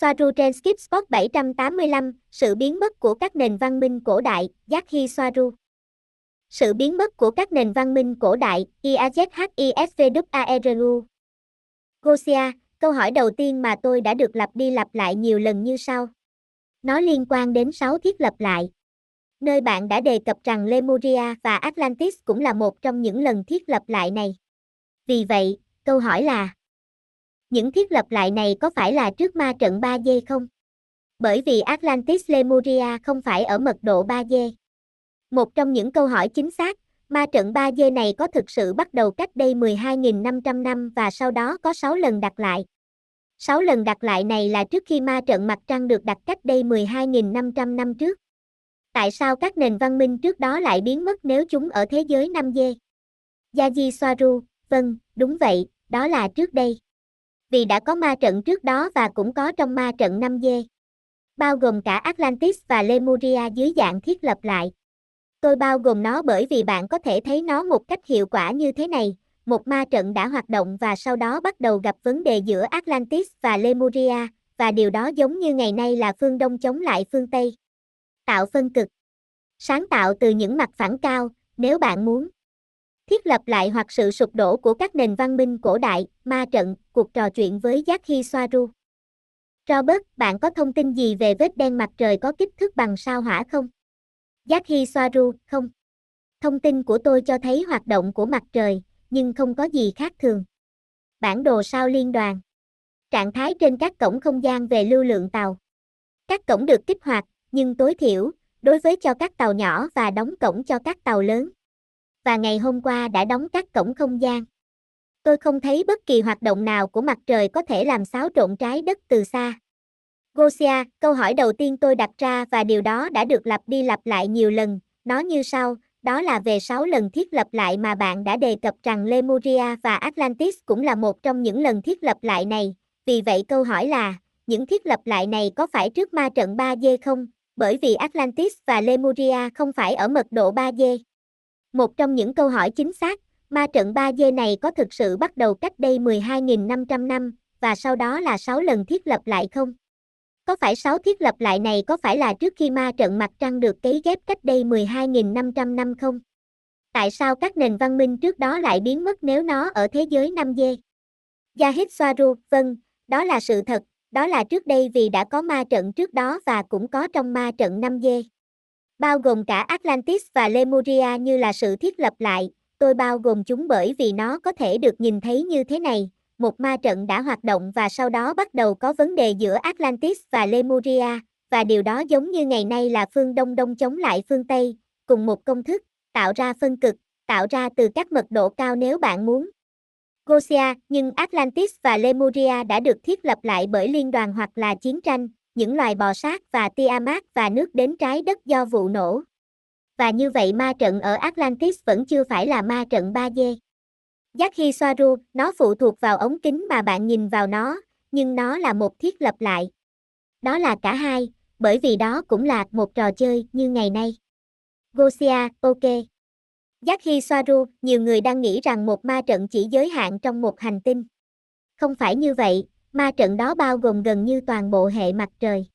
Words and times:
Soaru 0.00 0.30
trên 0.36 0.52
Skip 0.52 0.80
Spot 0.80 1.10
785, 1.10 2.12
sự 2.30 2.54
biến 2.54 2.78
mất 2.78 3.00
của 3.00 3.14
các 3.14 3.36
nền 3.36 3.56
văn 3.56 3.80
minh 3.80 4.00
cổ 4.04 4.20
đại, 4.20 4.48
Yaki 4.70 5.10
Soaru. 5.10 5.52
Sự 6.50 6.74
biến 6.74 6.96
mất 6.96 7.16
của 7.16 7.30
các 7.30 7.52
nền 7.52 7.72
văn 7.72 7.94
minh 7.94 8.14
cổ 8.20 8.36
đại, 8.36 8.66
IAZHISVWARU. 8.82 11.02
Gosia, 12.02 12.52
câu 12.78 12.92
hỏi 12.92 13.10
đầu 13.10 13.30
tiên 13.30 13.62
mà 13.62 13.76
tôi 13.82 14.00
đã 14.00 14.14
được 14.14 14.36
lặp 14.36 14.50
đi 14.54 14.70
lặp 14.70 14.94
lại 14.94 15.14
nhiều 15.14 15.38
lần 15.38 15.64
như 15.64 15.76
sau. 15.76 16.08
Nó 16.82 17.00
liên 17.00 17.26
quan 17.30 17.52
đến 17.52 17.72
6 17.72 17.98
thiết 17.98 18.20
lập 18.20 18.34
lại. 18.38 18.70
Nơi 19.40 19.60
bạn 19.60 19.88
đã 19.88 20.00
đề 20.00 20.18
cập 20.26 20.36
rằng 20.44 20.64
Lemuria 20.64 21.34
và 21.42 21.56
Atlantis 21.56 22.14
cũng 22.24 22.40
là 22.40 22.52
một 22.52 22.82
trong 22.82 23.02
những 23.02 23.22
lần 23.22 23.44
thiết 23.44 23.68
lập 23.68 23.82
lại 23.86 24.10
này. 24.10 24.36
Vì 25.06 25.24
vậy, 25.28 25.58
câu 25.84 25.98
hỏi 25.98 26.22
là 26.22 26.54
những 27.50 27.72
thiết 27.72 27.92
lập 27.92 28.06
lại 28.10 28.30
này 28.30 28.56
có 28.60 28.70
phải 28.70 28.92
là 28.92 29.10
trước 29.10 29.36
ma 29.36 29.52
trận 29.58 29.80
3D 29.80 30.20
không? 30.28 30.46
Bởi 31.18 31.42
vì 31.46 31.60
Atlantis 31.60 32.30
Lemuria 32.30 32.98
không 33.02 33.22
phải 33.22 33.44
ở 33.44 33.58
mật 33.58 33.76
độ 33.82 34.04
3D. 34.04 34.52
Một 35.30 35.54
trong 35.54 35.72
những 35.72 35.92
câu 35.92 36.06
hỏi 36.06 36.28
chính 36.28 36.50
xác, 36.50 36.76
ma 37.08 37.26
trận 37.32 37.52
3D 37.52 37.92
này 37.92 38.14
có 38.18 38.26
thực 38.26 38.50
sự 38.50 38.72
bắt 38.72 38.94
đầu 38.94 39.10
cách 39.10 39.36
đây 39.36 39.54
12.500 39.54 40.62
năm 40.62 40.90
và 40.96 41.10
sau 41.10 41.30
đó 41.30 41.56
có 41.62 41.72
6 41.72 41.96
lần 41.96 42.20
đặt 42.20 42.40
lại. 42.40 42.64
6 43.38 43.60
lần 43.60 43.84
đặt 43.84 44.04
lại 44.04 44.24
này 44.24 44.48
là 44.48 44.64
trước 44.64 44.82
khi 44.86 45.00
ma 45.00 45.20
trận 45.26 45.46
mặt 45.46 45.58
trăng 45.66 45.88
được 45.88 46.04
đặt 46.04 46.18
cách 46.26 46.44
đây 46.44 46.62
12.500 46.62 47.76
năm 47.76 47.94
trước. 47.94 48.18
Tại 48.92 49.10
sao 49.10 49.36
các 49.36 49.58
nền 49.58 49.78
văn 49.78 49.98
minh 49.98 50.18
trước 50.18 50.40
đó 50.40 50.60
lại 50.60 50.80
biến 50.80 51.04
mất 51.04 51.24
nếu 51.24 51.44
chúng 51.48 51.68
ở 51.68 51.84
thế 51.90 52.00
giới 52.00 52.28
5D? 52.28 52.74
Yaji 53.52 53.90
Soaru, 53.90 54.40
vâng, 54.68 54.96
đúng 55.16 55.36
vậy, 55.40 55.66
đó 55.88 56.06
là 56.06 56.28
trước 56.28 56.54
đây 56.54 56.78
vì 57.50 57.64
đã 57.64 57.80
có 57.80 57.94
ma 57.94 58.14
trận 58.14 58.42
trước 58.42 58.64
đó 58.64 58.90
và 58.94 59.08
cũng 59.08 59.34
có 59.34 59.52
trong 59.52 59.74
ma 59.74 59.92
trận 59.98 60.20
5D. 60.20 60.64
Bao 61.36 61.56
gồm 61.56 61.82
cả 61.82 61.96
Atlantis 61.96 62.58
và 62.68 62.82
Lemuria 62.82 63.40
dưới 63.54 63.72
dạng 63.76 64.00
thiết 64.00 64.24
lập 64.24 64.38
lại. 64.42 64.72
Tôi 65.40 65.56
bao 65.56 65.78
gồm 65.78 66.02
nó 66.02 66.22
bởi 66.22 66.46
vì 66.50 66.62
bạn 66.62 66.88
có 66.88 66.98
thể 66.98 67.20
thấy 67.24 67.42
nó 67.42 67.62
một 67.62 67.88
cách 67.88 68.06
hiệu 68.06 68.26
quả 68.26 68.50
như 68.50 68.72
thế 68.72 68.88
này, 68.88 69.16
một 69.46 69.68
ma 69.68 69.84
trận 69.90 70.14
đã 70.14 70.26
hoạt 70.28 70.48
động 70.48 70.76
và 70.80 70.96
sau 70.96 71.16
đó 71.16 71.40
bắt 71.40 71.60
đầu 71.60 71.78
gặp 71.78 71.96
vấn 72.02 72.24
đề 72.24 72.38
giữa 72.38 72.64
Atlantis 72.70 73.26
và 73.42 73.56
Lemuria, 73.56 74.26
và 74.56 74.72
điều 74.72 74.90
đó 74.90 75.06
giống 75.06 75.38
như 75.38 75.54
ngày 75.54 75.72
nay 75.72 75.96
là 75.96 76.12
phương 76.20 76.38
Đông 76.38 76.58
chống 76.58 76.80
lại 76.80 77.04
phương 77.12 77.30
Tây. 77.30 77.56
Tạo 78.26 78.46
phân 78.46 78.72
cực. 78.72 78.88
Sáng 79.58 79.88
tạo 79.90 80.14
từ 80.20 80.30
những 80.30 80.56
mặt 80.56 80.70
phẳng 80.76 80.98
cao, 80.98 81.28
nếu 81.56 81.78
bạn 81.78 82.04
muốn 82.04 82.28
thiết 83.10 83.26
lập 83.26 83.40
lại 83.46 83.68
hoặc 83.68 83.92
sự 83.92 84.10
sụp 84.10 84.34
đổ 84.34 84.56
của 84.56 84.74
các 84.74 84.94
nền 84.94 85.14
văn 85.14 85.36
minh 85.36 85.58
cổ 85.58 85.78
đại, 85.78 86.06
ma 86.24 86.44
trận, 86.52 86.76
cuộc 86.92 87.14
trò 87.14 87.30
chuyện 87.30 87.58
với 87.58 87.84
Jackie 87.86 88.22
Soaru. 88.22 88.70
Robert, 89.68 90.02
bạn 90.16 90.38
có 90.38 90.50
thông 90.50 90.72
tin 90.72 90.92
gì 90.92 91.14
về 91.14 91.34
vết 91.34 91.56
đen 91.56 91.78
mặt 91.78 91.90
trời 91.96 92.16
có 92.16 92.32
kích 92.38 92.48
thước 92.56 92.76
bằng 92.76 92.96
sao 92.96 93.22
hỏa 93.22 93.44
không? 93.52 93.68
Jackie 94.48 94.84
Soaru, 94.84 95.32
không. 95.46 95.68
Thông 96.40 96.60
tin 96.60 96.82
của 96.82 96.98
tôi 96.98 97.22
cho 97.26 97.38
thấy 97.42 97.62
hoạt 97.68 97.86
động 97.86 98.12
của 98.12 98.26
mặt 98.26 98.42
trời, 98.52 98.82
nhưng 99.10 99.32
không 99.32 99.54
có 99.54 99.64
gì 99.64 99.92
khác 99.96 100.12
thường. 100.18 100.44
Bản 101.20 101.42
đồ 101.42 101.62
sao 101.62 101.88
liên 101.88 102.12
đoàn. 102.12 102.40
Trạng 103.10 103.32
thái 103.32 103.54
trên 103.60 103.76
các 103.76 103.98
cổng 103.98 104.20
không 104.20 104.42
gian 104.42 104.66
về 104.66 104.84
lưu 104.84 105.04
lượng 105.04 105.30
tàu. 105.30 105.56
Các 106.28 106.46
cổng 106.46 106.66
được 106.66 106.86
kích 106.86 107.04
hoạt, 107.04 107.24
nhưng 107.52 107.74
tối 107.74 107.94
thiểu, 107.94 108.30
đối 108.62 108.78
với 108.78 108.96
cho 108.96 109.14
các 109.14 109.36
tàu 109.36 109.52
nhỏ 109.52 109.88
và 109.94 110.10
đóng 110.10 110.34
cổng 110.40 110.64
cho 110.64 110.78
các 110.78 111.04
tàu 111.04 111.22
lớn 111.22 111.50
và 112.30 112.36
ngày 112.36 112.58
hôm 112.58 112.80
qua 112.82 113.08
đã 113.08 113.24
đóng 113.24 113.48
các 113.52 113.64
cổng 113.72 113.94
không 113.94 114.20
gian. 114.20 114.44
Tôi 115.22 115.36
không 115.36 115.60
thấy 115.60 115.84
bất 115.86 116.06
kỳ 116.06 116.20
hoạt 116.20 116.42
động 116.42 116.64
nào 116.64 116.86
của 116.86 117.00
mặt 117.00 117.18
trời 117.26 117.48
có 117.48 117.62
thể 117.62 117.84
làm 117.84 118.04
xáo 118.04 118.28
trộn 118.34 118.56
trái 118.56 118.82
đất 118.82 118.98
từ 119.08 119.24
xa. 119.24 119.54
Gosia, 120.34 120.84
câu 121.00 121.14
hỏi 121.14 121.34
đầu 121.34 121.52
tiên 121.52 121.76
tôi 121.76 121.94
đặt 121.94 122.10
ra 122.18 122.44
và 122.50 122.64
điều 122.64 122.82
đó 122.82 123.08
đã 123.08 123.24
được 123.24 123.46
lặp 123.46 123.60
đi 123.66 123.82
lặp 123.82 124.00
lại 124.04 124.28
nhiều 124.28 124.50
lần, 124.50 124.80
nó 125.04 125.18
như 125.18 125.42
sau, 125.42 125.76
đó 126.02 126.22
là 126.22 126.40
về 126.40 126.60
6 126.60 126.84
lần 126.84 127.10
thiết 127.10 127.34
lập 127.34 127.46
lại 127.52 127.76
mà 127.76 127.94
bạn 127.94 128.24
đã 128.24 128.36
đề 128.36 128.56
cập 128.62 128.74
rằng 128.82 129.04
Lemuria 129.04 129.76
và 129.82 129.96
Atlantis 129.96 130.54
cũng 130.66 130.82
là 130.82 130.94
một 130.94 131.22
trong 131.22 131.42
những 131.42 131.62
lần 131.62 131.82
thiết 131.82 132.04
lập 132.04 132.16
lại 132.22 132.44
này, 132.44 132.74
vì 133.06 133.22
vậy 133.26 133.44
câu 133.48 133.64
hỏi 133.64 133.86
là, 133.86 134.14
những 134.46 134.66
thiết 134.66 134.86
lập 134.86 135.00
lại 135.04 135.26
này 135.26 135.50
có 135.56 135.66
phải 135.72 135.90
trước 135.90 136.14
ma 136.14 136.28
trận 136.28 136.56
3D 136.56 136.96
không? 137.04 137.26
Bởi 137.56 137.78
vì 137.82 137.94
Atlantis 137.94 138.52
và 138.66 138.80
Lemuria 138.80 139.50
không 139.54 139.72
phải 139.72 139.94
ở 139.94 140.08
mật 140.08 140.26
độ 140.30 140.52
3D. 140.52 140.98
Một 141.72 141.96
trong 141.96 142.14
những 142.14 142.34
câu 142.34 142.48
hỏi 142.48 142.70
chính 142.70 142.92
xác, 142.92 143.20
ma 143.50 143.66
trận 143.72 143.92
3D 143.92 144.34
này 144.34 144.56
có 144.62 144.70
thực 144.70 144.92
sự 144.92 145.16
bắt 145.16 145.36
đầu 145.36 145.54
cách 145.54 145.78
đây 145.78 145.98
12.500 145.98 147.06
năm, 147.06 147.32
và 147.60 147.74
sau 147.74 147.96
đó 147.96 148.20
là 148.20 148.38
6 148.38 148.60
lần 148.60 148.86
thiết 148.86 149.06
lập 149.06 149.20
lại 149.24 149.48
không? 149.54 149.72
Có 150.44 150.56
phải 150.60 150.76
6 150.76 150.98
thiết 150.98 151.22
lập 151.22 151.34
lại 151.38 151.58
này 151.58 151.82
có 151.86 151.96
phải 151.96 152.16
là 152.16 152.34
trước 152.40 152.52
khi 152.56 152.70
ma 152.70 152.92
trận 152.96 153.18
mặt 153.18 153.30
trăng 153.38 153.60
được 153.60 153.82
cấy 153.82 154.00
ghép 154.04 154.18
cách 154.26 154.44
đây 154.44 154.64
12.500 154.64 155.74
năm 155.74 155.94
không? 156.00 156.20
Tại 156.92 157.10
sao 157.10 157.36
các 157.36 157.56
nền 157.56 157.76
văn 157.76 157.98
minh 157.98 158.18
trước 158.18 158.38
đó 158.38 158.58
lại 158.58 158.80
biến 158.80 159.04
mất 159.04 159.24
nếu 159.24 159.42
nó 159.42 159.70
ở 159.74 159.88
thế 159.88 160.02
giới 160.02 160.30
5D? 160.30 160.76
Yahid 161.58 161.88
Swaru, 161.88 162.34
vâng, 162.50 162.76
đó 163.08 163.24
là 163.24 163.40
sự 163.40 163.62
thật, 163.62 163.82
đó 164.10 164.26
là 164.26 164.44
trước 164.44 164.66
đây 164.66 164.90
vì 164.94 165.08
đã 165.08 165.24
có 165.24 165.42
ma 165.42 165.64
trận 165.70 165.92
trước 165.92 166.14
đó 166.14 166.40
và 166.46 166.62
cũng 166.62 166.88
có 166.88 167.08
trong 167.08 167.32
ma 167.32 167.50
trận 167.58 167.80
5D 167.80 168.22
bao 169.00 169.18
gồm 169.18 169.44
cả 169.44 169.60
Atlantis 169.60 170.22
và 170.34 170.48
Lemuria 170.48 171.18
như 171.20 171.36
là 171.36 171.52
sự 171.52 171.76
thiết 171.76 172.00
lập 172.00 172.12
lại, 172.18 172.50
tôi 172.78 172.94
bao 172.94 173.18
gồm 173.18 173.44
chúng 173.44 173.68
bởi 173.68 173.94
vì 173.98 174.12
nó 174.12 174.38
có 174.38 174.52
thể 174.52 174.78
được 174.78 175.00
nhìn 175.00 175.20
thấy 175.20 175.42
như 175.42 175.64
thế 175.64 175.78
này, 175.78 176.10
một 176.38 176.60
ma 176.60 176.76
trận 176.76 177.06
đã 177.06 177.20
hoạt 177.20 177.44
động 177.44 177.72
và 177.74 177.88
sau 177.88 178.08
đó 178.08 178.34
bắt 178.34 178.54
đầu 178.54 178.74
có 178.74 178.92
vấn 178.92 179.14
đề 179.14 179.30
giữa 179.30 179.54
Atlantis 179.62 180.18
và 180.32 180.46
Lemuria, 180.46 181.18
và 181.50 181.64
điều 181.64 181.82
đó 181.82 182.02
giống 182.08 182.30
như 182.30 182.46
ngày 182.46 182.64
nay 182.64 182.90
là 182.90 183.06
phương 183.14 183.34
Đông 183.34 183.54
Đông 183.54 183.76
chống 183.76 183.98
lại 183.98 184.22
phương 184.28 184.46
Tây, 184.46 184.76
cùng 185.06 185.26
một 185.26 185.44
công 185.44 185.62
thức, 185.62 185.82
tạo 186.12 186.32
ra 186.36 186.52
phân 186.60 186.80
cực, 186.80 186.94
tạo 187.26 187.46
ra 187.50 187.68
từ 187.76 187.88
các 187.94 188.12
mật 188.12 188.26
độ 188.30 188.48
cao 188.48 188.76
nếu 188.76 188.98
bạn 188.98 189.26
muốn. 189.26 189.50
Gosia, 190.26 190.74
nhưng 190.88 191.10
Atlantis 191.16 191.70
và 191.82 191.96
Lemuria 191.96 192.64
đã 192.64 192.80
được 192.80 192.96
thiết 193.02 193.24
lập 193.24 193.38
lại 193.42 193.66
bởi 193.66 193.88
liên 193.88 194.10
đoàn 194.10 194.32
hoặc 194.32 194.50
là 194.54 194.74
chiến 194.74 195.00
tranh, 195.00 195.28
những 195.54 195.74
loài 195.74 195.94
bò 195.94 196.14
sát 196.14 196.42
và 196.52 196.68
Tiamat 196.68 197.22
và 197.34 197.48
nước 197.48 197.74
đến 197.74 197.96
trái 197.96 198.22
đất 198.22 198.38
do 198.44 198.64
vụ 198.64 198.88
nổ. 198.88 199.22
Và 199.98 200.10
như 200.10 200.30
vậy 200.30 200.52
ma 200.52 200.72
trận 200.78 201.00
ở 201.00 201.14
Atlantis 201.14 201.78
vẫn 201.84 202.06
chưa 202.06 202.24
phải 202.24 202.46
là 202.46 202.62
ma 202.62 202.84
trận 202.90 203.12
3D. 203.12 203.56
Yaki 204.38 204.74
Soaru, 204.74 205.16
nó 205.34 205.52
phụ 205.58 205.74
thuộc 205.74 206.00
vào 206.00 206.16
ống 206.16 206.38
kính 206.38 206.66
mà 206.68 206.82
bạn 206.82 207.06
nhìn 207.06 207.28
vào 207.28 207.46
nó, 207.46 207.80
nhưng 208.12 208.34
nó 208.34 208.58
là 208.58 208.72
một 208.72 208.98
thiết 208.98 209.22
lập 209.22 209.34
lại. 209.38 209.70
Đó 210.42 210.58
là 210.58 210.76
cả 210.82 210.94
hai, 210.94 211.28
bởi 211.58 211.78
vì 211.78 211.96
đó 211.96 212.22
cũng 212.28 212.44
là 212.44 212.66
một 212.70 212.94
trò 212.94 213.10
chơi 213.12 213.46
như 213.52 213.70
ngày 213.70 213.90
nay. 213.90 214.16
Gosia, 214.92 215.48
ok. 215.60 215.82
Yaki 216.86 217.22
Soaru, 217.22 217.64
nhiều 217.82 218.00
người 218.00 218.20
đang 218.20 218.40
nghĩ 218.40 218.60
rằng 218.60 218.86
một 218.86 219.04
ma 219.04 219.22
trận 219.22 219.48
chỉ 219.48 219.66
giới 219.70 219.88
hạn 219.88 220.18
trong 220.18 220.40
một 220.40 220.60
hành 220.60 220.80
tinh. 220.80 221.04
Không 221.80 221.94
phải 221.94 222.16
như 222.16 222.34
vậy, 222.34 222.64
Ma 222.92 223.10
trận 223.10 223.36
đó 223.36 223.54
bao 223.54 223.78
gồm 223.78 224.02
gần 224.02 224.24
như 224.24 224.40
toàn 224.40 224.70
bộ 224.70 224.86
hệ 224.86 225.12
mặt 225.12 225.28
trời. 225.40 225.66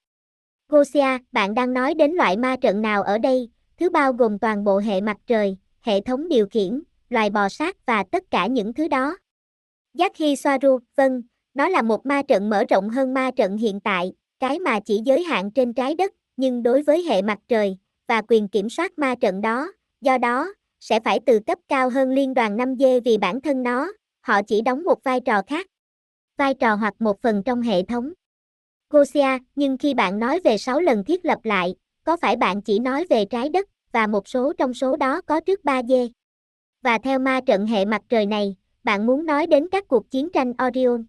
Gosia, 0.69 1.17
bạn 1.31 1.53
đang 1.53 1.73
nói 1.73 1.93
đến 1.93 2.11
loại 2.11 2.37
ma 2.37 2.55
trận 2.61 2.81
nào 2.81 3.03
ở 3.03 3.17
đây, 3.17 3.49
thứ 3.79 3.89
bao 3.89 4.13
gồm 4.13 4.39
toàn 4.39 4.63
bộ 4.63 4.77
hệ 4.77 5.01
mặt 5.01 5.17
trời, 5.27 5.57
hệ 5.81 6.01
thống 6.01 6.29
điều 6.29 6.47
khiển, 6.47 6.81
loài 7.09 7.29
bò 7.29 7.49
sát 7.49 7.85
và 7.85 8.03
tất 8.11 8.23
cả 8.31 8.47
những 8.47 8.73
thứ 8.73 8.87
đó. 8.87 9.17
Yaki 9.99 10.35
Soaru, 10.37 10.79
vâng, 10.95 11.21
nó 11.53 11.69
là 11.69 11.81
một 11.81 12.05
ma 12.05 12.21
trận 12.21 12.49
mở 12.49 12.63
rộng 12.69 12.89
hơn 12.89 13.13
ma 13.13 13.31
trận 13.35 13.57
hiện 13.57 13.79
tại, 13.79 14.13
cái 14.39 14.59
mà 14.59 14.79
chỉ 14.79 15.01
giới 15.05 15.23
hạn 15.23 15.51
trên 15.51 15.73
trái 15.73 15.95
đất, 15.95 16.13
nhưng 16.37 16.63
đối 16.63 16.81
với 16.81 17.03
hệ 17.03 17.21
mặt 17.21 17.39
trời, 17.47 17.77
và 18.07 18.21
quyền 18.27 18.47
kiểm 18.47 18.69
soát 18.69 18.99
ma 18.99 19.15
trận 19.15 19.41
đó, 19.41 19.71
do 20.01 20.17
đó, 20.17 20.53
sẽ 20.79 20.99
phải 20.99 21.19
từ 21.25 21.39
cấp 21.39 21.59
cao 21.67 21.89
hơn 21.89 22.09
liên 22.09 22.33
đoàn 22.33 22.57
5G 22.57 23.01
vì 23.05 23.17
bản 23.17 23.41
thân 23.41 23.63
nó, 23.63 23.91
họ 24.21 24.41
chỉ 24.41 24.61
đóng 24.61 24.83
một 24.83 25.03
vai 25.03 25.19
trò 25.19 25.41
khác 25.47 25.67
vai 26.37 26.53
trò 26.53 26.75
hoặc 26.75 26.93
một 26.99 27.21
phần 27.21 27.43
trong 27.43 27.61
hệ 27.61 27.83
thống. 27.83 28.13
Gosia, 28.89 29.37
nhưng 29.55 29.77
khi 29.77 29.93
bạn 29.93 30.19
nói 30.19 30.39
về 30.43 30.57
6 30.57 30.79
lần 30.79 31.03
thiết 31.03 31.25
lập 31.25 31.39
lại, 31.43 31.75
có 32.03 32.17
phải 32.17 32.35
bạn 32.35 32.61
chỉ 32.61 32.79
nói 32.79 33.05
về 33.09 33.25
trái 33.25 33.49
đất, 33.49 33.69
và 33.91 34.07
một 34.07 34.27
số 34.27 34.53
trong 34.57 34.73
số 34.73 34.95
đó 34.95 35.21
có 35.21 35.39
trước 35.39 35.59
3D? 35.63 36.09
Và 36.81 36.97
theo 36.97 37.19
ma 37.19 37.41
trận 37.45 37.65
hệ 37.65 37.85
mặt 37.85 38.01
trời 38.09 38.25
này, 38.25 38.55
bạn 38.83 39.05
muốn 39.05 39.25
nói 39.25 39.47
đến 39.47 39.67
các 39.71 39.87
cuộc 39.87 40.11
chiến 40.11 40.29
tranh 40.33 40.53
Orion. 40.67 41.05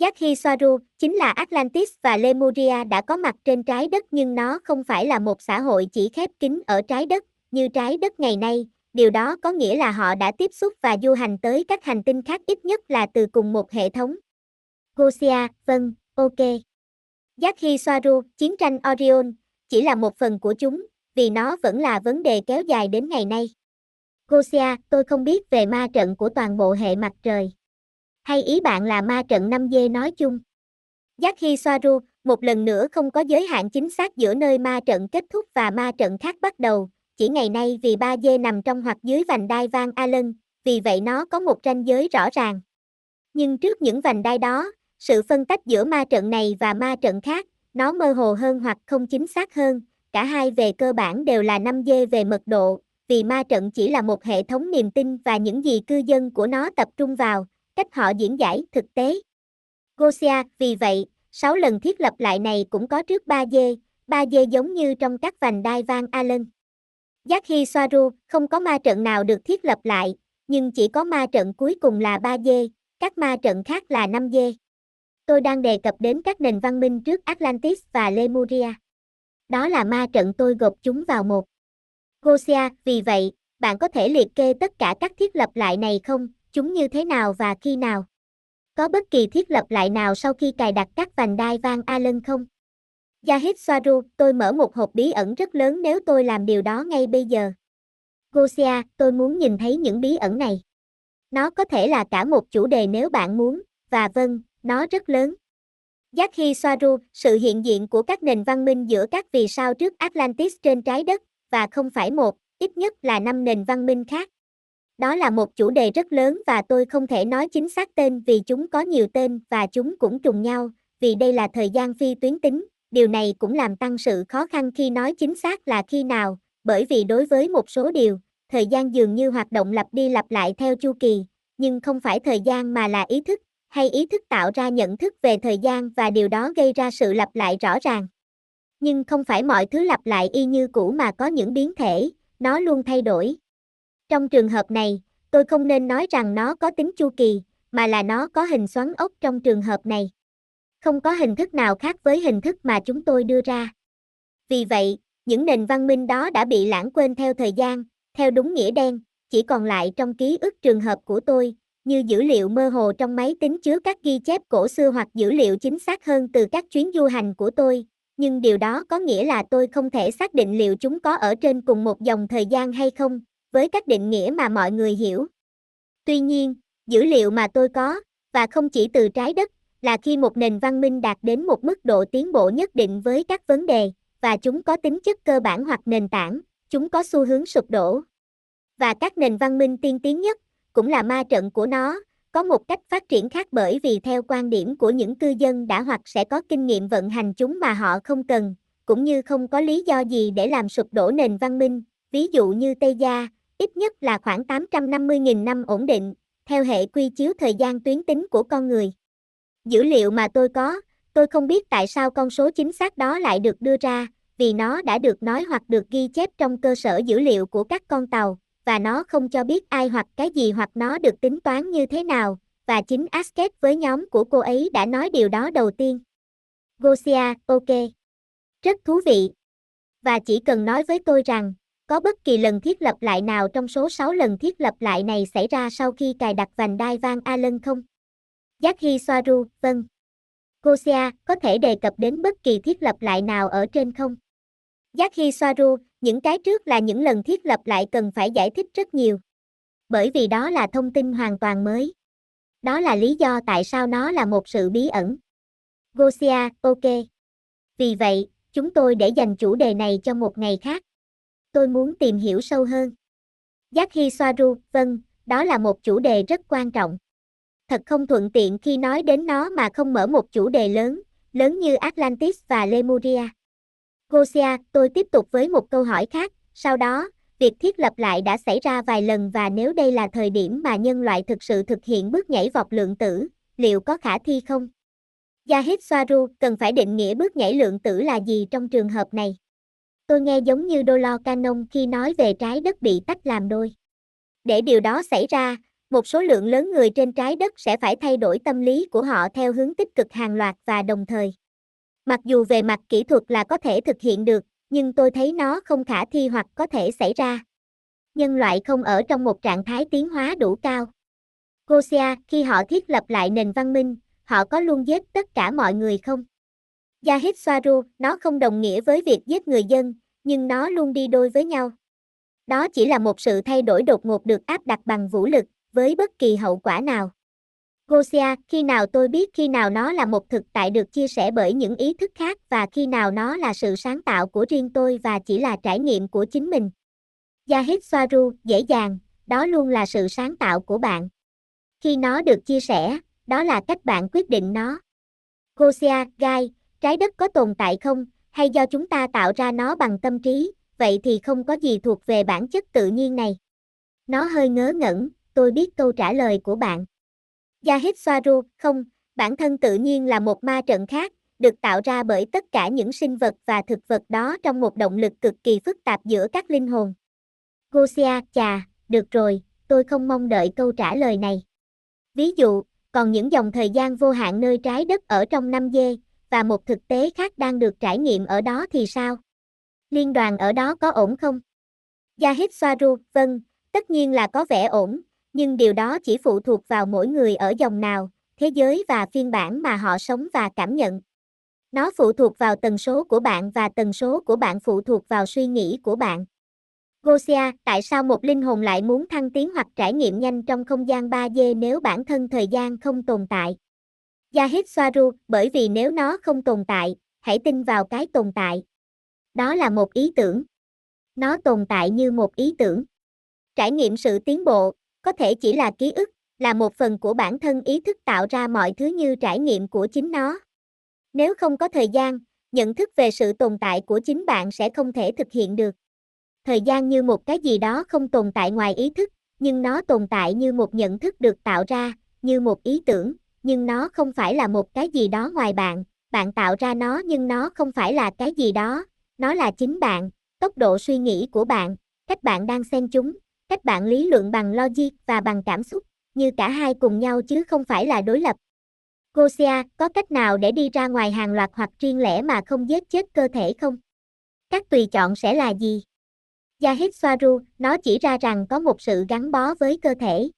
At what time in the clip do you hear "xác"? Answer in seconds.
33.90-34.16, 49.26-49.54, 117.68-117.94, 125.34-125.68, 165.78-166.04, 170.10-170.34, 212.72-212.98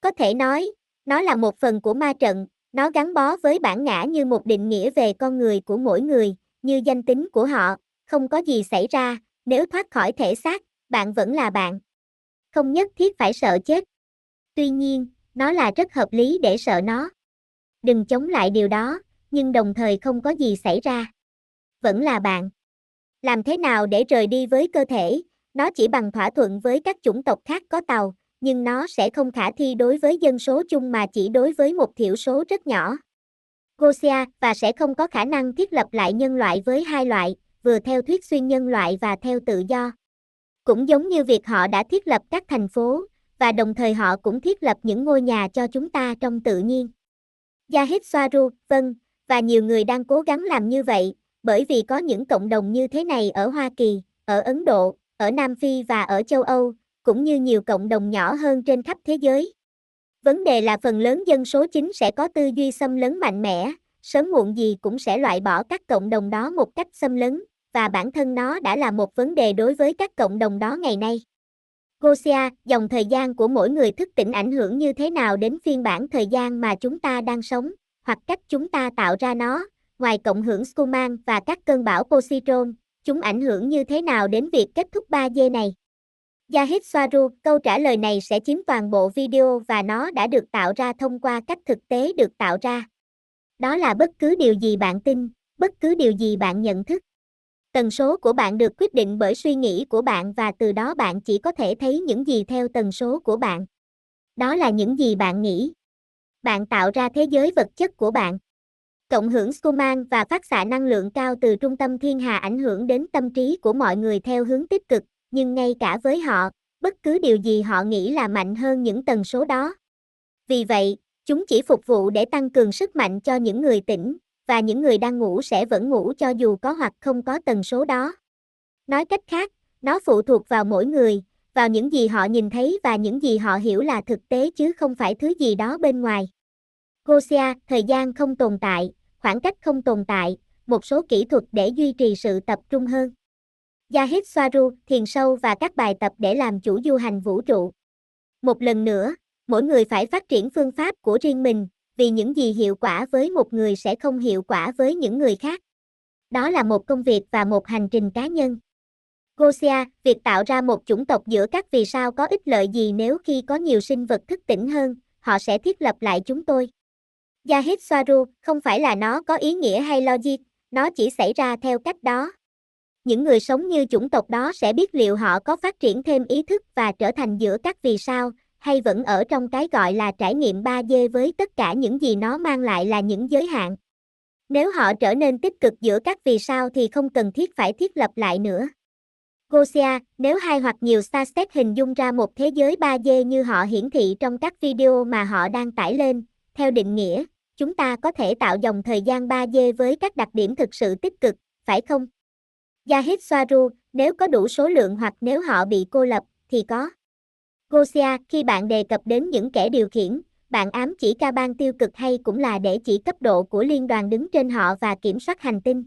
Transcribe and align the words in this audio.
Có 0.00 0.10
thể 0.10 0.34
nói, 0.34 0.70
nó 1.04 1.20
là 1.20 1.36
một 1.36 1.58
phần 1.58 1.80
của 1.80 1.94
ma 1.94 2.12
trận, 2.12 2.46
nó 2.72 2.90
gắn 2.90 3.14
bó 3.14 3.36
với 3.36 3.58
bản 3.58 3.84
ngã 3.84 4.04
như 4.04 4.24
một 4.24 4.46
định 4.46 4.68
nghĩa 4.68 4.90
về 4.90 5.12
con 5.12 5.38
người 5.38 5.60
của 5.60 5.76
mỗi 5.76 6.00
người, 6.00 6.36
như 6.62 6.80
danh 6.84 7.02
tính 7.02 7.28
của 7.32 7.46
họ, 7.46 7.76
không 8.06 8.28
có 8.28 8.38
gì 8.38 8.62
xảy 8.62 8.86
ra, 8.90 9.16
nếu 9.44 9.66
thoát 9.66 9.90
khỏi 9.90 10.12
thể 10.12 10.34
xác, 10.34 10.62
bạn 10.88 11.12
vẫn 11.12 11.32
là 11.32 11.50
bạn. 11.50 11.78
Không 12.54 12.72
nhất 12.72 12.88
thiết 12.96 13.18
phải 13.18 13.32
sợ 13.32 13.58
chết. 13.64 13.84
Tuy 14.54 14.68
nhiên, 14.68 15.06
nó 15.34 15.52
là 15.52 15.70
rất 15.76 15.92
hợp 15.92 16.08
lý 16.12 16.38
để 16.42 16.56
sợ 16.56 16.80
nó. 16.80 17.10
Đừng 17.82 18.06
chống 18.06 18.28
lại 18.28 18.50
điều 18.50 18.68
đó, 18.68 19.00
nhưng 19.30 19.52
đồng 19.52 19.74
thời 19.74 19.98
không 20.02 20.22
có 20.22 20.30
gì 20.30 20.56
xảy 20.56 20.80
ra. 20.80 21.12
Vẫn 21.80 22.02
là 22.02 22.18
bạn. 22.18 22.50
Làm 23.22 23.42
thế 23.42 23.56
nào 23.56 23.86
để 23.86 24.04
rời 24.08 24.26
đi 24.26 24.46
với 24.46 24.68
cơ 24.72 24.84
thể, 24.88 25.22
nó 25.54 25.70
chỉ 25.70 25.88
bằng 25.88 26.12
thỏa 26.12 26.30
thuận 26.30 26.60
với 26.60 26.80
các 26.80 26.96
chủng 27.02 27.22
tộc 27.22 27.38
khác 27.44 27.62
có 27.68 27.80
tàu, 27.88 28.14
nhưng 28.40 28.64
nó 28.64 28.86
sẽ 28.86 29.10
không 29.10 29.32
khả 29.32 29.50
thi 29.52 29.74
đối 29.74 29.98
với 29.98 30.18
dân 30.18 30.38
số 30.38 30.62
chung 30.68 30.92
mà 30.92 31.06
chỉ 31.12 31.28
đối 31.28 31.52
với 31.52 31.72
một 31.72 31.96
thiểu 31.96 32.16
số 32.16 32.44
rất 32.48 32.66
nhỏ. 32.66 32.96
Gosia 33.78 34.24
và 34.40 34.54
sẽ 34.54 34.72
không 34.72 34.94
có 34.94 35.06
khả 35.06 35.24
năng 35.24 35.54
thiết 35.54 35.72
lập 35.72 35.86
lại 35.92 36.12
nhân 36.12 36.36
loại 36.36 36.62
với 36.66 36.84
hai 36.84 37.06
loại, 37.06 37.36
vừa 37.62 37.78
theo 37.78 38.02
thuyết 38.02 38.24
xuyên 38.24 38.48
nhân 38.48 38.68
loại 38.68 38.98
và 39.00 39.16
theo 39.16 39.38
tự 39.46 39.62
do. 39.68 39.92
Cũng 40.68 40.88
giống 40.88 41.08
như 41.08 41.24
việc 41.24 41.46
họ 41.46 41.66
đã 41.66 41.82
thiết 41.82 42.08
lập 42.08 42.22
các 42.30 42.44
thành 42.48 42.68
phố, 42.68 43.04
và 43.38 43.52
đồng 43.52 43.74
thời 43.74 43.94
họ 43.94 44.16
cũng 44.16 44.40
thiết 44.40 44.62
lập 44.62 44.76
những 44.82 45.04
ngôi 45.04 45.22
nhà 45.22 45.48
cho 45.48 45.66
chúng 45.66 45.90
ta 45.90 46.14
trong 46.20 46.40
tự 46.40 46.58
nhiên. 46.58 46.88
Yahid 47.72 48.02
Swaru, 48.02 48.50
vâng, 48.68 48.94
và 49.28 49.40
nhiều 49.40 49.64
người 49.64 49.84
đang 49.84 50.04
cố 50.04 50.20
gắng 50.20 50.40
làm 50.40 50.68
như 50.68 50.82
vậy, 50.82 51.14
bởi 51.42 51.64
vì 51.68 51.82
có 51.82 51.98
những 51.98 52.26
cộng 52.26 52.48
đồng 52.48 52.72
như 52.72 52.86
thế 52.86 53.04
này 53.04 53.30
ở 53.30 53.48
Hoa 53.48 53.70
Kỳ, 53.76 54.02
ở 54.24 54.40
Ấn 54.40 54.64
Độ, 54.64 54.96
ở 55.16 55.30
Nam 55.30 55.54
Phi 55.56 55.82
và 55.82 56.02
ở 56.02 56.22
châu 56.22 56.42
Âu, 56.42 56.72
cũng 57.02 57.24
như 57.24 57.36
nhiều 57.36 57.62
cộng 57.62 57.88
đồng 57.88 58.10
nhỏ 58.10 58.34
hơn 58.34 58.62
trên 58.62 58.82
khắp 58.82 58.98
thế 59.04 59.14
giới. 59.14 59.54
Vấn 60.22 60.44
đề 60.44 60.60
là 60.60 60.76
phần 60.82 61.00
lớn 61.00 61.24
dân 61.26 61.44
số 61.44 61.66
chính 61.66 61.92
sẽ 61.92 62.10
có 62.10 62.28
tư 62.28 62.50
duy 62.54 62.72
xâm 62.72 62.96
lấn 62.96 63.20
mạnh 63.20 63.42
mẽ, 63.42 63.72
sớm 64.02 64.30
muộn 64.30 64.56
gì 64.56 64.76
cũng 64.80 64.98
sẽ 64.98 65.18
loại 65.18 65.40
bỏ 65.40 65.62
các 65.62 65.86
cộng 65.86 66.10
đồng 66.10 66.30
đó 66.30 66.50
một 66.50 66.74
cách 66.74 66.88
xâm 66.92 67.16
lấn, 67.16 67.40
và 67.72 67.88
bản 67.88 68.12
thân 68.12 68.34
nó 68.34 68.60
đã 68.60 68.76
là 68.76 68.90
một 68.90 69.14
vấn 69.14 69.34
đề 69.34 69.52
đối 69.52 69.74
với 69.74 69.94
các 69.94 70.10
cộng 70.16 70.38
đồng 70.38 70.58
đó 70.58 70.76
ngày 70.76 70.96
nay. 70.96 71.20
Gosia, 72.00 72.50
dòng 72.64 72.88
thời 72.88 73.04
gian 73.04 73.34
của 73.34 73.48
mỗi 73.48 73.70
người 73.70 73.92
thức 73.92 74.08
tỉnh 74.14 74.32
ảnh 74.32 74.52
hưởng 74.52 74.78
như 74.78 74.92
thế 74.92 75.10
nào 75.10 75.36
đến 75.36 75.58
phiên 75.64 75.82
bản 75.82 76.08
thời 76.08 76.26
gian 76.26 76.60
mà 76.60 76.74
chúng 76.74 77.00
ta 77.00 77.20
đang 77.20 77.42
sống, 77.42 77.72
hoặc 78.06 78.18
cách 78.26 78.40
chúng 78.48 78.68
ta 78.68 78.90
tạo 78.96 79.16
ra 79.20 79.34
nó, 79.34 79.66
ngoài 79.98 80.18
cộng 80.24 80.42
hưởng 80.42 80.64
Schumann 80.64 81.16
và 81.26 81.40
các 81.46 81.58
cơn 81.64 81.84
bão 81.84 82.04
positron, 82.04 82.74
chúng 83.04 83.20
ảnh 83.20 83.40
hưởng 83.40 83.68
như 83.68 83.84
thế 83.84 84.02
nào 84.02 84.28
đến 84.28 84.50
việc 84.52 84.66
kết 84.74 84.86
thúc 84.92 85.04
3D 85.10 85.52
này? 85.52 85.74
Yahid 86.52 86.82
Swaru, 86.82 87.30
câu 87.42 87.58
trả 87.58 87.78
lời 87.78 87.96
này 87.96 88.20
sẽ 88.20 88.40
chiếm 88.40 88.58
toàn 88.66 88.90
bộ 88.90 89.08
video 89.08 89.62
và 89.68 89.82
nó 89.82 90.10
đã 90.10 90.26
được 90.26 90.44
tạo 90.52 90.72
ra 90.76 90.92
thông 90.98 91.20
qua 91.20 91.40
cách 91.46 91.58
thực 91.66 91.78
tế 91.88 92.12
được 92.12 92.38
tạo 92.38 92.56
ra. 92.62 92.84
Đó 93.58 93.76
là 93.76 93.94
bất 93.94 94.10
cứ 94.18 94.34
điều 94.38 94.54
gì 94.54 94.76
bạn 94.76 95.00
tin, 95.00 95.28
bất 95.58 95.70
cứ 95.80 95.94
điều 95.94 96.12
gì 96.12 96.36
bạn 96.36 96.62
nhận 96.62 96.84
thức. 96.84 97.02
Tần 97.78 97.90
số 97.90 98.16
của 98.16 98.32
bạn 98.32 98.58
được 98.58 98.72
quyết 98.78 98.94
định 98.94 99.18
bởi 99.18 99.34
suy 99.34 99.54
nghĩ 99.54 99.84
của 99.88 100.02
bạn 100.02 100.32
và 100.32 100.52
từ 100.58 100.72
đó 100.72 100.94
bạn 100.94 101.20
chỉ 101.20 101.38
có 101.38 101.52
thể 101.52 101.74
thấy 101.80 102.00
những 102.00 102.26
gì 102.26 102.44
theo 102.44 102.68
tần 102.68 102.92
số 102.92 103.20
của 103.20 103.36
bạn. 103.36 103.66
Đó 104.36 104.54
là 104.56 104.70
những 104.70 104.98
gì 104.98 105.14
bạn 105.14 105.42
nghĩ. 105.42 105.72
Bạn 106.42 106.66
tạo 106.66 106.90
ra 106.94 107.08
thế 107.14 107.24
giới 107.24 107.52
vật 107.56 107.66
chất 107.76 107.96
của 107.96 108.10
bạn. 108.10 108.38
Cộng 109.08 109.30
hưởng 109.30 109.52
scuman 109.52 110.04
và 110.04 110.24
phát 110.24 110.44
xạ 110.44 110.64
năng 110.64 110.86
lượng 110.86 111.10
cao 111.10 111.34
từ 111.40 111.56
trung 111.56 111.76
tâm 111.76 111.98
thiên 111.98 112.20
hà 112.20 112.36
ảnh 112.36 112.58
hưởng 112.58 112.86
đến 112.86 113.06
tâm 113.12 113.32
trí 113.32 113.58
của 113.62 113.72
mọi 113.72 113.96
người 113.96 114.20
theo 114.20 114.44
hướng 114.44 114.66
tích 114.66 114.88
cực, 114.88 115.02
nhưng 115.30 115.54
ngay 115.54 115.74
cả 115.80 115.98
với 116.02 116.20
họ, 116.20 116.50
bất 116.80 116.94
cứ 117.02 117.18
điều 117.18 117.36
gì 117.36 117.62
họ 117.62 117.82
nghĩ 117.82 118.10
là 118.10 118.28
mạnh 118.28 118.54
hơn 118.54 118.82
những 118.82 119.04
tần 119.04 119.24
số 119.24 119.44
đó. 119.44 119.74
Vì 120.48 120.64
vậy, 120.64 120.96
chúng 121.26 121.44
chỉ 121.48 121.62
phục 121.62 121.86
vụ 121.86 122.10
để 122.10 122.24
tăng 122.24 122.50
cường 122.50 122.72
sức 122.72 122.96
mạnh 122.96 123.20
cho 123.20 123.36
những 123.36 123.60
người 123.60 123.80
tỉnh, 123.80 124.16
và 124.48 124.60
những 124.60 124.80
người 124.80 124.98
đang 124.98 125.18
ngủ 125.18 125.42
sẽ 125.42 125.64
vẫn 125.64 125.88
ngủ 125.88 126.12
cho 126.18 126.28
dù 126.28 126.56
có 126.56 126.72
hoặc 126.72 126.92
không 127.00 127.22
có 127.22 127.38
tần 127.46 127.62
số 127.62 127.84
đó. 127.84 128.12
Nói 128.86 129.04
cách 129.04 129.20
khác, 129.26 129.52
nó 129.82 129.98
phụ 130.04 130.22
thuộc 130.22 130.48
vào 130.48 130.64
mỗi 130.64 130.86
người, 130.86 131.22
vào 131.54 131.68
những 131.68 131.92
gì 131.92 132.06
họ 132.06 132.24
nhìn 132.24 132.50
thấy 132.50 132.80
và 132.82 132.96
những 132.96 133.22
gì 133.22 133.38
họ 133.38 133.56
hiểu 133.56 133.80
là 133.80 134.00
thực 134.00 134.28
tế 134.28 134.50
chứ 134.50 134.72
không 134.72 134.94
phải 134.94 135.14
thứ 135.14 135.34
gì 135.38 135.54
đó 135.54 135.78
bên 135.78 136.00
ngoài. 136.00 136.28
Gosia, 137.04 137.54
thời 137.68 137.82
gian 137.82 138.14
không 138.14 138.36
tồn 138.36 138.58
tại, 138.60 138.92
khoảng 139.18 139.40
cách 139.40 139.54
không 139.64 139.82
tồn 139.82 140.04
tại, 140.04 140.36
một 140.66 140.84
số 140.84 141.02
kỹ 141.08 141.24
thuật 141.24 141.44
để 141.52 141.68
duy 141.68 141.92
trì 141.92 142.14
sự 142.16 142.40
tập 142.40 142.58
trung 142.70 142.86
hơn. 142.86 143.10
Yahid 143.94 144.24
Swaru, 144.24 144.76
thiền 144.86 145.06
sâu 145.06 145.36
và 145.36 145.54
các 145.54 145.76
bài 145.76 145.94
tập 146.00 146.12
để 146.18 146.34
làm 146.34 146.60
chủ 146.60 146.80
du 146.84 146.96
hành 146.96 147.20
vũ 147.20 147.40
trụ. 147.40 147.72
Một 148.42 148.62
lần 148.62 148.84
nữa, 148.84 149.14
mỗi 149.46 149.62
người 149.62 149.84
phải 149.84 150.06
phát 150.06 150.28
triển 150.28 150.50
phương 150.50 150.72
pháp 150.72 150.94
của 151.00 151.18
riêng 151.22 151.42
mình, 151.42 151.68
vì 151.98 152.10
những 152.10 152.36
gì 152.36 152.52
hiệu 152.52 152.74
quả 152.74 153.06
với 153.12 153.30
một 153.30 153.52
người 153.52 153.76
sẽ 153.76 153.94
không 153.94 154.18
hiệu 154.18 154.42
quả 154.42 154.72
với 154.78 154.94
những 154.94 155.18
người 155.18 155.36
khác. 155.36 155.60
Đó 156.30 156.50
là 156.50 156.62
một 156.62 156.86
công 156.86 157.02
việc 157.02 157.22
và 157.30 157.44
một 157.44 157.66
hành 157.66 157.88
trình 157.88 158.10
cá 158.10 158.26
nhân. 158.26 158.58
Gosia, 159.36 159.84
việc 160.04 160.16
tạo 160.24 160.42
ra 160.46 160.60
một 160.60 160.82
chủng 160.86 161.06
tộc 161.06 161.26
giữa 161.26 161.46
các 161.46 161.70
vì 161.70 161.84
sao 161.84 162.12
có 162.12 162.26
ích 162.26 162.48
lợi 162.48 162.68
gì 162.68 162.92
nếu 162.92 163.18
khi 163.24 163.42
có 163.46 163.54
nhiều 163.54 163.80
sinh 163.80 164.06
vật 164.06 164.22
thức 164.28 164.40
tỉnh 164.46 164.68
hơn, 164.68 164.94
họ 165.20 165.38
sẽ 165.38 165.58
thiết 165.58 165.82
lập 165.82 165.96
lại 166.00 166.20
chúng 166.20 166.44
tôi. 166.44 166.68
Yahid 167.48 167.78
Swaru, 167.78 168.24
không 168.42 168.60
phải 168.60 168.80
là 168.80 168.94
nó 168.94 169.22
có 169.22 169.36
ý 169.36 169.54
nghĩa 169.54 169.80
hay 169.80 170.02
logic, 170.02 170.36
nó 170.70 170.90
chỉ 170.90 171.10
xảy 171.10 171.32
ra 171.32 171.56
theo 171.62 171.78
cách 171.78 172.02
đó. 172.02 172.32
Những 173.04 173.24
người 173.24 173.40
sống 173.40 173.68
như 173.68 173.86
chủng 173.90 174.10
tộc 174.10 174.30
đó 174.30 174.52
sẽ 174.54 174.72
biết 174.72 174.94
liệu 174.94 175.16
họ 175.16 175.38
có 175.40 175.56
phát 175.56 175.80
triển 175.80 176.02
thêm 176.02 176.24
ý 176.28 176.42
thức 176.42 176.62
và 176.74 176.92
trở 176.92 177.10
thành 177.12 177.38
giữa 177.38 177.56
các 177.62 177.82
vì 177.82 177.98
sao, 177.98 178.30
hay 178.58 178.80
vẫn 178.80 179.04
ở 179.04 179.24
trong 179.24 179.48
cái 179.48 179.68
gọi 179.72 179.92
là 179.92 180.12
trải 180.18 180.34
nghiệm 180.34 180.62
3D 180.62 181.08
với 181.12 181.32
tất 181.38 181.56
cả 181.56 181.72
những 181.72 182.02
gì 182.02 182.16
nó 182.16 182.38
mang 182.38 182.60
lại 182.60 182.86
là 182.86 183.00
những 183.00 183.30
giới 183.30 183.46
hạn. 183.46 183.76
Nếu 184.48 184.70
họ 184.70 184.92
trở 184.94 185.14
nên 185.14 185.38
tích 185.38 185.60
cực 185.60 185.80
giữa 185.80 185.98
các 186.04 186.18
vì 186.24 186.38
sao 186.38 186.68
thì 186.70 186.88
không 186.88 187.10
cần 187.10 187.32
thiết 187.32 187.56
phải 187.56 187.72
thiết 187.72 187.96
lập 187.96 188.10
lại 188.16 188.38
nữa. 188.38 188.68
Gosia, 189.50 189.98
nếu 190.18 190.38
hai 190.38 190.58
hoặc 190.58 190.76
nhiều 190.80 191.02
Starstep 191.02 191.48
hình 191.52 191.74
dung 191.74 191.94
ra 191.94 192.12
một 192.12 192.36
thế 192.36 192.48
giới 192.48 192.76
3D 192.80 193.22
như 193.22 193.42
họ 193.42 193.62
hiển 193.62 193.90
thị 193.90 194.16
trong 194.20 194.38
các 194.38 194.60
video 194.60 195.04
mà 195.04 195.24
họ 195.24 195.48
đang 195.48 195.72
tải 195.72 195.94
lên, 195.94 196.24
theo 196.54 196.70
định 196.70 196.94
nghĩa, 196.94 197.24
chúng 197.56 197.74
ta 197.74 197.96
có 197.96 198.12
thể 198.12 198.34
tạo 198.34 198.56
dòng 198.62 198.82
thời 198.82 199.02
gian 199.02 199.28
3D 199.28 199.72
với 199.76 199.96
các 199.96 200.16
đặc 200.16 200.28
điểm 200.32 200.56
thực 200.56 200.74
sự 200.74 200.94
tích 200.94 201.20
cực, 201.20 201.34
phải 201.64 201.80
không? 201.80 202.06
Yahid 202.90 203.20
Swaru, 203.20 203.70
nếu 203.92 204.14
có 204.14 204.26
đủ 204.26 204.48
số 204.48 204.68
lượng 204.68 204.96
hoặc 204.96 205.14
nếu 205.20 205.40
họ 205.42 205.64
bị 205.64 205.86
cô 205.90 206.04
lập, 206.04 206.22
thì 206.48 206.64
có. 206.68 206.90
Gosia, 207.70 208.16
khi 208.28 208.44
bạn 208.44 208.68
đề 208.68 208.82
cập 208.82 209.00
đến 209.04 209.30
những 209.30 209.50
kẻ 209.50 209.68
điều 209.68 209.88
khiển, 209.88 210.20
bạn 210.50 210.70
ám 210.70 210.94
chỉ 210.98 211.14
ca 211.18 211.30
bang 211.30 211.54
tiêu 211.54 211.72
cực 211.72 211.96
hay 211.96 212.18
cũng 212.22 212.38
là 212.38 212.58
để 212.58 212.78
chỉ 212.84 212.98
cấp 212.98 213.16
độ 213.20 213.42
của 213.42 213.62
liên 213.62 213.86
đoàn 213.86 214.10
đứng 214.10 214.30
trên 214.32 214.50
họ 214.50 214.74
và 214.80 214.94
kiểm 214.94 215.20
soát 215.20 215.40
hành 215.40 215.60
tinh? 215.60 215.84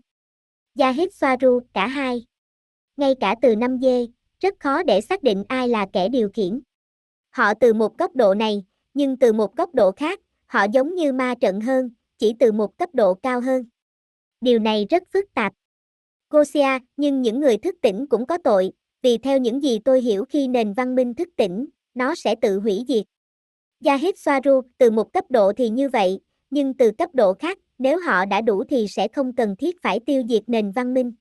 Yahid 0.79 1.09
Swaru, 1.09 1.59
cả 1.73 1.87
hai. 1.87 2.25
Ngay 2.97 3.15
cả 3.19 3.35
từ 3.41 3.55
5 3.55 3.79
dê, 3.81 4.07
rất 4.39 4.59
khó 4.59 4.83
để 4.83 5.01
xác 5.01 5.23
định 5.23 5.43
ai 5.47 5.69
là 5.69 5.87
kẻ 5.93 6.09
điều 6.09 6.29
khiển. 6.33 6.61
Họ 7.29 7.53
từ 7.53 7.73
một 7.73 7.97
góc 7.97 8.15
độ 8.15 8.33
này, 8.33 8.65
nhưng 8.93 9.17
từ 9.17 9.33
một 9.33 9.55
góc 9.55 9.75
độ 9.75 9.91
khác, 9.91 10.19
họ 10.45 10.65
giống 10.73 10.95
như 10.95 11.13
ma 11.13 11.35
trận 11.41 11.61
hơn, 11.61 11.89
chỉ 12.17 12.33
từ 12.39 12.51
một 12.51 12.77
cấp 12.77 12.89
độ 12.93 13.13
cao 13.13 13.41
hơn. 13.41 13.65
Điều 14.41 14.59
này 14.59 14.87
rất 14.89 15.03
phức 15.13 15.33
tạp. 15.33 15.53
Gosia, 16.29 16.79
nhưng 16.97 17.21
những 17.21 17.39
người 17.39 17.57
thức 17.57 17.75
tỉnh 17.81 18.07
cũng 18.07 18.25
có 18.25 18.37
tội, 18.37 18.71
vì 19.01 19.17
theo 19.17 19.37
những 19.37 19.63
gì 19.63 19.79
tôi 19.79 20.01
hiểu 20.01 20.25
khi 20.25 20.47
nền 20.47 20.73
văn 20.73 20.95
minh 20.95 21.13
thức 21.13 21.29
tỉnh, 21.35 21.65
nó 21.93 22.15
sẽ 22.15 22.35
tự 22.35 22.59
hủy 22.59 22.83
diệt. 22.87 23.03
Yahid 23.85 24.15
Swaru, 24.15 24.61
từ 24.77 24.91
một 24.91 25.13
cấp 25.13 25.25
độ 25.29 25.53
thì 25.57 25.69
như 25.69 25.89
vậy, 25.89 26.19
nhưng 26.49 26.73
từ 26.73 26.91
cấp 26.91 27.09
độ 27.13 27.33
khác, 27.33 27.57
nếu 27.77 27.99
họ 27.99 28.25
đã 28.25 28.41
đủ 28.41 28.63
thì 28.63 28.87
sẽ 28.87 29.07
không 29.07 29.35
cần 29.35 29.55
thiết 29.55 29.81
phải 29.81 29.99
tiêu 29.99 30.23
diệt 30.29 30.43
nền 30.47 30.71
văn 30.71 30.93
minh. 30.93 31.13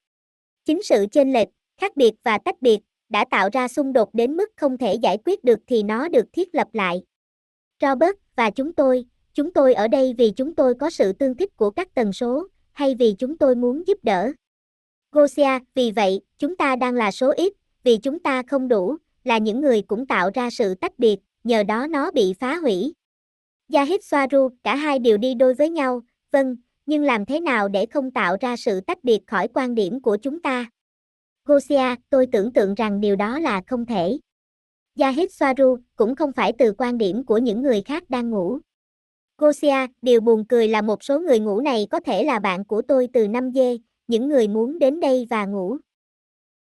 Chính 0.64 0.82
sự 0.82 1.06
chênh 1.12 1.32
lệch, 1.32 1.48
khác 1.76 1.96
biệt 1.96 2.14
và 2.22 2.38
tách 2.38 2.62
biệt, 2.62 2.80
đã 3.08 3.24
tạo 3.30 3.48
ra 3.52 3.68
xung 3.68 3.92
đột 3.92 4.14
đến 4.14 4.36
mức 4.36 4.50
không 4.56 4.78
thể 4.78 4.94
giải 4.94 5.18
quyết 5.24 5.44
được 5.44 5.58
thì 5.66 5.82
nó 5.82 6.08
được 6.08 6.26
thiết 6.32 6.54
lập 6.54 6.68
lại. 6.72 7.02
Robert 7.80 8.16
và 8.36 8.50
chúng 8.50 8.72
tôi, 8.72 9.04
chúng 9.34 9.52
tôi 9.52 9.74
ở 9.74 9.88
đây 9.88 10.14
vì 10.18 10.30
chúng 10.30 10.54
tôi 10.54 10.74
có 10.74 10.90
sự 10.90 11.12
tương 11.12 11.36
thích 11.36 11.56
của 11.56 11.70
các 11.70 11.94
tần 11.94 12.12
số, 12.12 12.46
hay 12.72 12.94
vì 12.94 13.14
chúng 13.18 13.38
tôi 13.38 13.54
muốn 13.54 13.86
giúp 13.86 13.98
đỡ. 14.02 14.32
Gosia, 15.12 15.58
vì 15.74 15.90
vậy, 15.90 16.20
chúng 16.38 16.56
ta 16.56 16.76
đang 16.76 16.94
là 16.94 17.10
số 17.10 17.32
ít, 17.36 17.52
vì 17.84 17.98
chúng 17.98 18.18
ta 18.18 18.42
không 18.42 18.68
đủ, 18.68 18.96
là 19.24 19.38
những 19.38 19.60
người 19.60 19.82
cũng 19.82 20.06
tạo 20.06 20.30
ra 20.34 20.50
sự 20.50 20.74
tách 20.74 20.98
biệt, 20.98 21.16
nhờ 21.44 21.62
đó 21.62 21.86
nó 21.86 22.10
bị 22.10 22.34
phá 22.40 22.56
hủy. 22.56 22.94
Yahid 23.72 24.00
Swaru, 24.00 24.50
cả 24.62 24.76
hai 24.76 24.98
đều 24.98 25.16
đi 25.16 25.34
đôi 25.34 25.54
với 25.54 25.70
nhau, 25.70 26.02
vâng, 26.32 26.56
nhưng 26.86 27.02
làm 27.02 27.26
thế 27.26 27.40
nào 27.40 27.68
để 27.68 27.86
không 27.86 28.10
tạo 28.10 28.36
ra 28.40 28.56
sự 28.56 28.80
tách 28.80 29.04
biệt 29.04 29.26
khỏi 29.26 29.48
quan 29.54 29.74
điểm 29.74 30.02
của 30.02 30.16
chúng 30.22 30.42
ta? 30.42 30.70
Gosia, 31.44 31.94
tôi 32.10 32.26
tưởng 32.32 32.52
tượng 32.52 32.74
rằng 32.74 33.00
điều 33.00 33.16
đó 33.16 33.38
là 33.38 33.62
không 33.66 33.86
thể. 33.86 34.18
Yahid 34.98 35.30
Swaru, 35.30 35.78
cũng 35.96 36.14
không 36.14 36.32
phải 36.32 36.52
từ 36.58 36.72
quan 36.78 36.98
điểm 36.98 37.26
của 37.26 37.38
những 37.38 37.62
người 37.62 37.82
khác 37.82 38.04
đang 38.10 38.30
ngủ. 38.30 38.58
Gosia, 39.38 39.86
điều 40.02 40.20
buồn 40.20 40.44
cười 40.48 40.68
là 40.68 40.82
một 40.82 41.04
số 41.04 41.20
người 41.20 41.38
ngủ 41.38 41.60
này 41.60 41.86
có 41.90 42.00
thể 42.00 42.24
là 42.24 42.38
bạn 42.38 42.64
của 42.64 42.82
tôi 42.82 43.08
từ 43.12 43.28
năm 43.28 43.52
dê, 43.54 43.78
những 44.06 44.28
người 44.28 44.48
muốn 44.48 44.78
đến 44.78 45.00
đây 45.00 45.26
và 45.30 45.46
ngủ. 45.46 45.76